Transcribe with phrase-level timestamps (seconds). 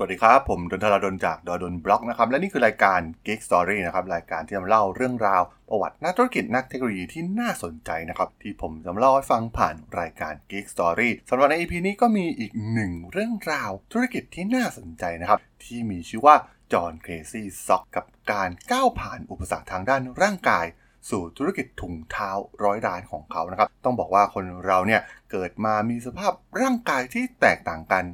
[0.00, 16.36] สวัสดีครับ ผม ด.ดล จาก ด.ดล็อกนะครับและนี่คือรายการ Geek Story นะครับรายการที่จะเล่าเรื่องราว ประวัตินักธุรกิจนักเทคโนโลยีที่น่าสนใจนะครับที่ผมจะเล่าให้ฟังผ่านรายการ Geek Story สำหรับใน EP นี้ก็มีอีกหนึ่งเรื่องราวธุรกิจที่น่าสนใจนะครับที่มีชื่อว่า
[16.72, 20.66] John's Crazy Socks กับการก้าวผ่านอุปสรรคทางด้านร่างกาย
[21.10, 22.30] สู่ธุรกิจถุงเท้า
[22.64, 28.06] ร้อยล้านของเขานะครับ ต้องบอกว่าคนเราเนี่ยเกิดมามีสภาพร่างกายที่แตกต่างกัน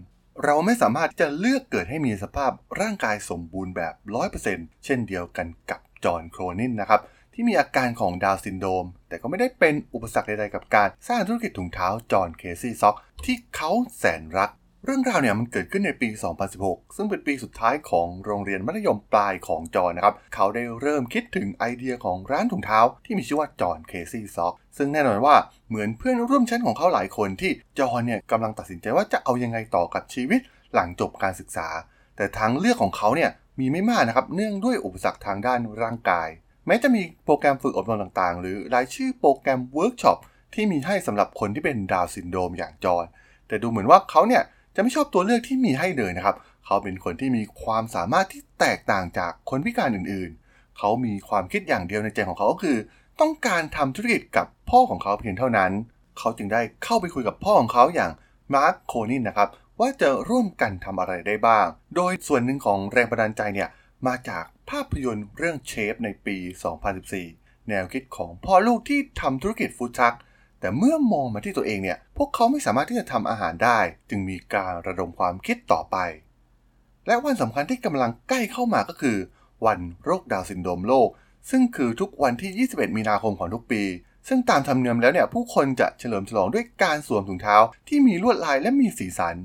[0.43, 3.95] เราไม่สามารถจะเลือกเกิดให้มีสภาพร่างกายสมบูรณ์แบบ
[4.41, 7.01] 100%เช่นเดียวกันกับจอห์นโครนินนะครับ
[7.35, 14.51] ที่มีอาการของดาวน์ซินโดรม แต่ก็ไม่ได้เป็นอุปสรรคใดๆกับการสร้างธุรกิจถุงเท้า John's Crazy Socks ที่เขาแสนรัก
[14.87, 16.09] เรื่องราวเนี่ยมันเกิดขึ้นในปี
[16.53, 25.37] 2016 ซึ่งเป็นปีสุดท้ายของโรงเรียนมัธยมปลายของจอห์นนะครับ เขาได้เริ่มคิดถึงไอเดียของร้านถุงเท้าที่มีชื่อว่า John's Crazy Socks ซึ่งแน่นอนว่า
[25.69, 30.41] เหมือนเพื่อนร่วมชั้นของเขาหลายคนที่จอห์นเนี่ยกำลังตัดสินใจว่าจะเอายังไงต่อกับชีวิต
[30.75, 31.69] หลังจบการศึกษา
[32.17, 36.29] แต่ทางเลือกของเขาเนี่ยมีไม่มากนะครับเนื่องด้วยอุปสรรคทางด้านร่างกาย
[36.67, 40.19] แม้จะมีโปรแกรมฝึกอบรมต่างๆ หรือรายชื่อโปรแกรมเวิร์กช็อป
[40.55, 43.05] ที่มีให้สำหรับคนที่เป็นดาวน์ซินโดรมอย่างจอห์น
[43.49, 44.43] แต่ดูเหมือนว่าเขาเนี่ย
[44.75, 46.37] จะไม่ชอบตัวเลือกที่มีให้เลยนะครับ
[46.67, 52.77] เขาเป็นคนที่มีความสามารถที่แตกต่างจากคนพิการอื่นๆ เขามีความคิดอย่างเดียวในใจของเขาก็คือ
[53.21, 55.73] ต้องการทำธุรกิจกับพ่อของเขาเพียงเท่านั้น
[56.19, 58.13] เขาจึงได้เข้าไปคุยกับพ่อของเขาอย่าง
[58.55, 59.49] มาร์คโคนินนะครับ
[59.81, 63.69] ว่าจะร่วมกันทำอะไรได้บ้าง โดยส่วนหนึ่งของแรงบันดาลใจเนี่ย
[64.07, 66.37] มาจากภาพยนตร์เรื่องเชฟในปี
[67.03, 70.15] 2014 แนวคิดของพ่อลูกที่ทำธุรกิจฟู้ดทรัค
[70.65, 73.79] แต่เมื่อมองมาที่ตัวเองเนี่ย พวกเขาไม่สามารถที่จะทำอาหารได้
[74.11, 75.97] จึงมีการระดมความคิดต่อไป
[77.07, 79.17] และวันสำคัญที่กำลังใกล้เข้ามาก็คือ
[79.67, 81.09] วันโรคดาวน์ซินโดรมโลก
[81.51, 83.83] ซึ่งคือทุกวันที่ 21 มีนาคมของทุกปี
[84.29, 87.57] ซึ่งตามธรรมเนียมแล้วเนี่ยผู้คนจะเฉลิมฉลองด้วยการสวมถุงเท้า
[87.89, 89.37] ที่มีลวดลายและมีสีสัน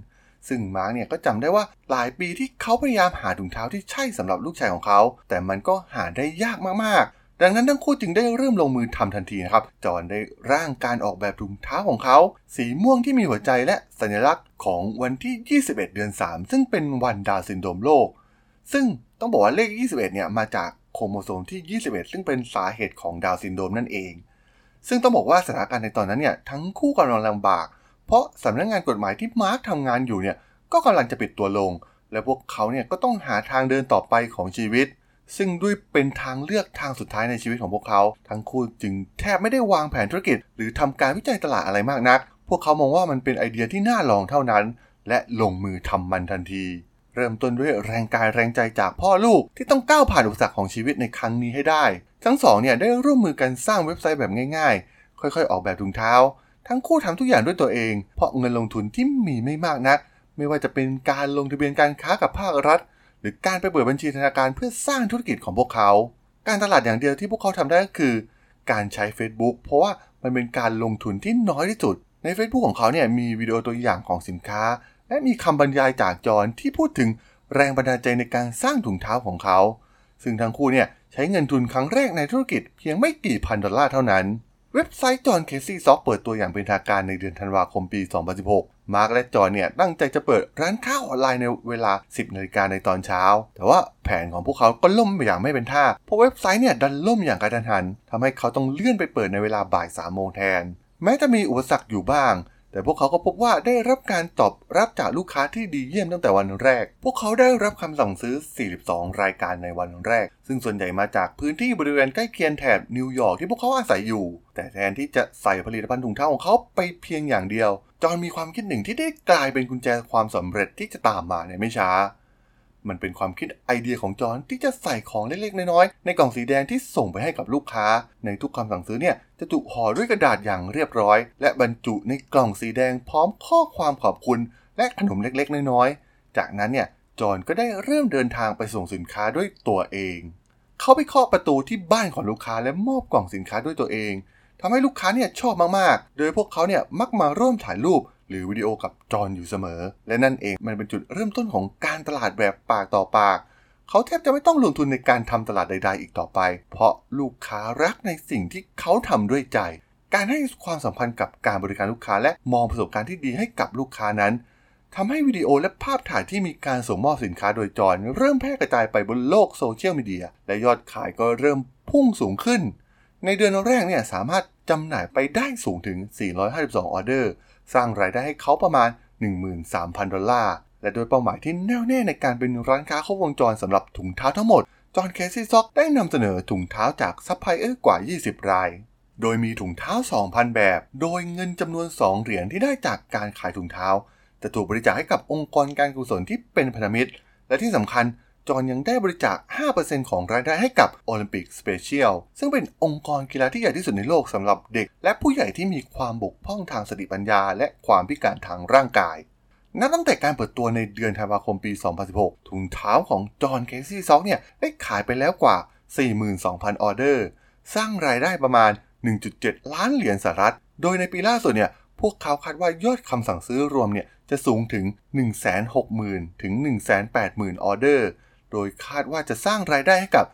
[0.48, 10.20] ซึ่งมาร์กเนี่ยก็จำได้ว่าหลายปีที่เขาพยายามหาถุงเท้าที่ใช่สำหรับลูกชายของเขา แต่มันก็หาได้ยากมากๆ ดังนั้นทั้งคู่จึงได้เริ่มลงมือทำทันทีนะครับ จอห์นได้
[10.52, 12.18] ร่างการออกแบบถุงเท้าของเขา
[12.56, 18.08] สีม่วงที่มีหัวใจและสัญลักษณ์ของวันที่ 21 เดือน 3 ซึ่งเป็นวันดาวน์ซินโดรมโลก
[18.74, 18.86] ซึ่ง
[19.20, 24.14] ต้องบอกว่าเลข 21 เนี่ยมาจากโครโมโซมที่ 21 ซึ่งเป็นสาเหตุของดาวน์ซินโดรมนั่นเอง
[24.88, 27.68] ซึ่งต้องบอกว่าสถานการณ์ในตอนนั้นเนี่ยทั้งคู่กำลังลำบาก
[28.06, 30.38] เพราะสำนักงานกฎหมายที่มาร์คทำงานอยู่เนี่ย
[30.74, 31.72] ก็กำลังจะปิดตัวลง
[32.12, 34.88] และพวกเขาเนี่ยก็ต้องหาทางเดินต่อไปของชีวิต
[35.38, 42.20] ซึ่งด้วยเป็นทางเลือกทางสุดท้ายในชีวิตของพวกเขา ทั้งคู่จึงแทบไม่ได้วางแผนธุรกิจ หรือทำการวิจัยตลาดอะไรมากนัก
[42.50, 44.64] พวกเขามองว่ามันเป็นไอเดียที่น่าลองเท่านั้น
[45.08, 46.66] และลงมือทำมันทันที
[47.16, 51.84] เริ่มต้นด้วยแรงกายแรงใจจากพ่อลูกที่ต้องก้าวผ่านอุปสรรคของชีวิตในครั้งนี้ให้ได้
[52.26, 56.14] ทั้งสองเนี่ยได้ร่วมมือกันสร้างเว็บไซต์แบบง่าย ๆ ค่อยๆ ออกแบบถุงเท้า
[56.68, 60.00] ทั้งคู่ทำทุกอย่างด้วยตัวเอง เพราะเงินลงทุนที่มีไม่มากนัก
[60.38, 62.80] ไม่ว่าจะเป็นการลงทะเบียนการค้ากับภาครัฐ
[63.22, 65.92] หรือการไปเปิดบัญชีธนาคารเพื่อสร้างธุรกิจของพวกเขา
[66.48, 68.16] การตลาดอย่างเดียวที่พวกเขาทำได้ก็คือ
[68.72, 69.92] การใช้ Facebook เพราะว่า
[70.24, 74.64] มันเป็นการลงทุนที่น้อยที่สุด ใน Facebook ของเขาเนี่ยมีวิดีโอตัวอย่างของสินค้า
[75.08, 77.10] และมีคำบรรยายจากจอห์นที่พูดถึง
[77.56, 79.60] แรงบันดาลใจในการสร้างถุงเท้าของเขา
[80.24, 84.26] ซึ่งทั้งคู่เนี่ยใช้เงินทุนครั้งแรกในธุรกิจเพียงไม่กี่พันดอลลาร์เท่านั้น
[84.76, 88.02] เว็บไซต์ John's Crazy Socks เปิดตัวอย่างเป็นทางการในเดือนธันวาคมปี
[88.48, 93.24] 2016 มาร์กและจอห์นเนี่ยตั้งใจจะเปิดร้านค้าออนไลน์ในเวลา 10นาฬิกาในตอนเช้า
[93.56, 100.62] แต่ว่าแผนของพวกเขาก็ล่มไปอย่างไม่เป็นท่า เพราะเว็บไซต์เนี่ยดันล่มอย่างกะทันหันทำให้เขาต้องเลื่อนไปเปิดในเวลาบ่าย3โมงแทน
[101.04, 102.34] แม้จะมีอุปสรรคอยู่บ้าง
[102.72, 108.36] แต่พวกเขาก็พบว่าได้รับการตอบรับจากลูกค้าที่ดีเยี่ยมตั้งแต่วันแรก พวกเขาได้รับคำสั่งซื้อ
[108.78, 117.72] 42 รายการในวันแรก ซึ่งส่วนใหญ่มาจากพื้นที่บริเวณใกล้เคียงแถบนิวยอร์กที่พวกเขาอาศัยอยู่ แต่แทนที่จะใส่ผลิตภัณฑ์ถุงเท้าของเขาไปเพียงอย่างเดียว
[118.04, 121.90] จอห์นมีความคิดหนึ่งที่ได้กลายเป็นกุญแจความสำเร็จที่จะตามมาในไม่ช้า
[122.88, 127.88] มันเป็นความคิดไอเดียของจอห์นที่จะใส่ของเล็กๆ น้อยๆ ในกล่องสีแดงที่ส่งไปให้กับลูกค้า
[128.26, 134.40] ในทุกคำสั่งซื้อเนี่ยจะถูกห่อด้วยกระดาษอย่างเรียบร้อย และบรรจุในกล่องสีแดงพร้อมข้อความขอบคุณ
[134.78, 136.88] และขนมเล็กๆ น้อยๆ จากนั้นเนี่ย
[137.20, 140.20] จอห์นก็ได้เริ่มเดินทางไปส่งสินค้าด้วยตัวเอง
[140.80, 144.14] เขาไปเคาะประตูที่บ้านของลูกค้าและมอบกล่องสินค้าด้วยตัวเอง
[144.62, 153.40] ทำให้ลูกค้าเนี่ยชอบมากๆ โดยพวกเขาเนี่ยมักมาร่วมถ่ายรูป หรือวิดีโอกับจอนอยู่เสมอ และนั่นเองมันเป็นจุดเริ่มต้นของการตลาดแบบปากต่อปาก
[153.90, 156.40] เขาแทบจะไม่ต้องลงทุนในการทำตลาดใด ๆ อีกต่อไป
[156.72, 159.60] เพราะลูกค้ารักในสิ่งที่เขาทำด้วยใจ
[160.14, 164.34] การให้ความสัมพันธ์กับการบริการลูกค้าและมองประสบการณ์ที่ดีให้กับลูกค้านั้น
[164.96, 171.60] ทำให้วิดีโอและภาพถ่ายที่มีการส่งมอบสินค้าโดยจรเริ่มแพร่กระจายไปบนโลกโซเชียลมีเดียและยอดขายก็เริ่ม
[171.90, 172.62] พุ่งสูงขึ้น
[173.26, 175.98] ในเดือนแรกเนี่ยสามารถ จำหน่ายไปได้สูงถึง
[176.46, 177.32] 452 ออเดอร์
[177.74, 178.90] สร้างรายได้ให้เขาประมาณ
[179.52, 184.64] 13,000 ดอลลาร์ และโดยเป้าหมายที่แน่วแน่ในการเป็นร้านค้าครบวงจรสำหรับถุงเท้าทั้งหมด
[184.96, 188.70] John's Crazy Socks ได้นำเสนอถุงเท้าจากซัพพลายเออร์กว่า 20 ราย
[189.22, 189.94] โดยมีถุงเท้า
[190.26, 193.88] 2,000 แบบ โดยเงินจำนวน 2 เหรียญที่ได้จากการขายถุงเท้า
[194.42, 197.12] จะถูกบริจาคให้กับองค์กรการกุศลที่เป็นพันธมิตร
[197.48, 198.06] และที่สำคัญ
[198.50, 199.38] จอห์นยังได้บริจาค
[199.74, 209.18] 5%ของรายได้ให้กับโอลิมปิกสเปเชียลซึ่งเป็นองค์กรกีฬาที่ใหญ่ที่สุดในโลกสำหรับเด็ก และผู้ใหญ่ที่มีความบกพร่องทางสติปัญญา และความพิการทางร่างกาย
[209.80, 211.72] นับตั้งแต่การเปิดตัวในเดือนธันวาคมปี
[212.12, 215.58] 2016 ถุงเท้าของ John's Crazy Socks เนี่ย ได้ขายไปแล้วกว่า
[216.20, 217.26] 42,000 ออเดอร์
[217.76, 218.72] สร้างรายได้ประมาณ
[219.22, 221.72] 1.7 ล้านเหรียญสหรัฐ โดยในปีล่าสุดเนี่ย
[222.02, 224.86] พวกเขาคาดว่ายอดคำสั่งซื้อรวมเนี่ย จะสูงถึง
[225.64, 226.54] 160,000 ถึง
[227.10, 228.10] 180,000 ออเดอร์
[228.52, 230.26] โดยคาดว่าจะสร้างรายได้ให้กับ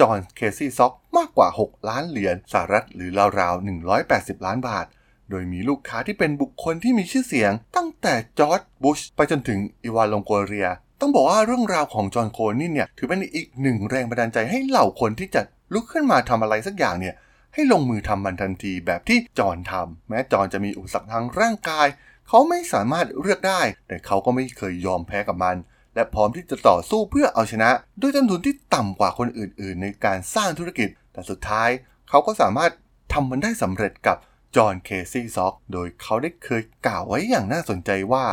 [0.00, 3.10] John's Crazy Socks มากกว่า 6 ล้านเหรียญสหรัฐหรือ
[3.40, 3.66] ราวๆ
[4.00, 4.86] 180 ล้านบาท
[5.30, 10.68] โดยมีลูกค้าที่เป็นบุคคลที่มีชื่อเสียง ตั้งแต่จอร์จบุชไปจนถึงอีวานลงโกเรีย
[11.00, 15.40] ต้องบอกว่าเรื่องราวของจอห์นโคนี่เนี่ย ถือเป็นอีกหนึ่งแรงบันดาลใจให้เหล่าคนที่จะ
[15.72, 17.14] ลุกขึ้นมาทำอะไรสักอย่างเนี่ย
[17.54, 21.86] ให้ลงมือทำมันทันทีแบบที่จอห์นทำแม้จอห์นจะมีอุปสรรคทางร่างกาย
[22.28, 25.56] เขาไม่สามารถเลือกได้ แต่เขาก็ไม่เคยยอมแพ้กับมัน
[25.94, 31.68] และพร้อมที่จะต่อสู้เพื่อเอาชนะ ด้วยต้นทุนที่ต่ำกว่าคนอื่น ๆ ในการสร้างธุรกิจ แต่สุดท้าย
[32.08, 32.72] เขาก็สามารถ
[33.12, 34.16] ทำมันได้สำเร็จกับ
[34.56, 38.24] John's Crazy Socks โดยเขาได้เคยกล่าวไว้อย่างน่าสนใจว่า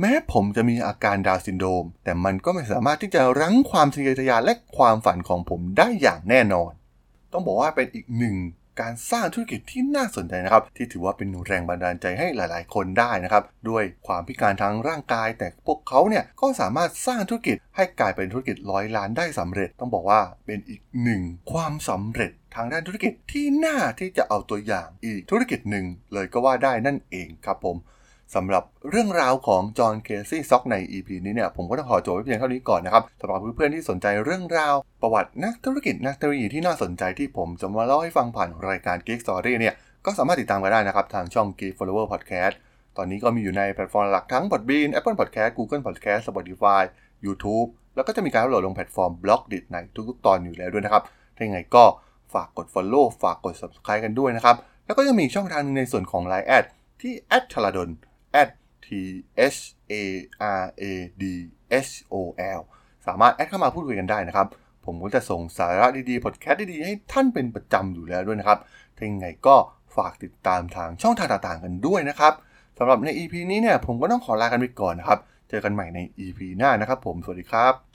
[0.00, 6.72] แม้ผมจะมีอาการดาวน์ซินโดรมแต่มันก็ไม่สามารถที่จะรั้งความทะเยอทะยานและความฝันของผมได้อย่างแน่นอน
[7.32, 8.36] ต้องบอกว่าเป็นอีกหนึ่ง
[8.80, 27.76] การสร้างธุรกิจที่น่าสนใจนะครับ ที่ถือว่าเป็นแรงบันดาลใจให้หลาย ๆ คนได้นะครับ ด้วยความพิการทางร่างกาย แต่พวกเขาเนี่ยก็สามารถสร้างธุรกิจให้กลายเป็นธุรกิจร้อยล้านได้สำเร็จ ต้องบอกว่าเป็นอีกหนึ่งความสำเร็จทางด้านธุรกิจที่น่าที่จะเอาตัวอย่างอีกธุรกิจหนึ่งเลยก็ว่าได้นั่นเองครับผม
[28.34, 39.74] สำหรับเรื่องราวของจอห์นเคซี่ซ็อกใน EP นี้เนี่ยผมก็ต้องขอจบไว้เพียงเท่านี้ก่อนนะครับสำหรับเพื่อนๆที่สนใจเรื่องราวประวัตินักธุรกิจนักเทคโนโลยีที่น่าสนใจที่ผมจะมาเล่าให้ฟังผ่านรายการ Geek Story เนี่ย
[40.04, 42.54] ก็สามารถติดตามกันได้นะครับ ทางช่อง Geek Follower Podcast
[42.96, 46.82] ตอนนี้ก็มีอยู่ในแพลตฟอร์มหลักทั้ง Podbean Apple Podcast Google Podcast Spotify
[47.26, 49.76] YouTube แล้วก็จะมีการอัปโหลดลงแพลตฟอร์ม b l o g d i t ใน
[50.08, 51.02] ทุกๆ ตอนอยู่แล้วด้วยนะครับ
[51.36, 51.84] ถ้าอย่างไรก็
[52.34, 54.56] ฝากกด Follow ฝากกด Subscribe กันด้วยนะครับ
[54.86, 56.64] แล้วก็ยังมีช่องทางนึงในส่วนของ Line add
[57.00, 57.12] ที่
[57.52, 58.48] tharadhol
[58.86, 58.88] T
[59.56, 59.60] H
[59.92, 59.94] A
[60.60, 60.84] R A
[61.22, 61.24] D
[61.86, 62.14] H O
[62.58, 62.60] L
[63.06, 64.46] สามารถแอดเข้ามาพูดคุยกันได้นะครับ
[64.86, 68.58] ผมก็จะส่งสาระดีๆพอดแคสต์ดีๆ ให้ท่านเป็นประจำอยู่แล้วด้วยนะครับ
[68.96, 69.56] ถ้ายังไงก็
[69.96, 72.32] ฝากติดตามทางช่องทางต่างๆกันด้วยนะครับ
[72.78, 75.18] สำหรับใน EP นี้เนี่ยผมก็ต้องขอลากันไปก่อนนะครับ
[75.48, 77.85] เจอกันใหม่ใน EP หน้านะครับผม สวัสดีครับ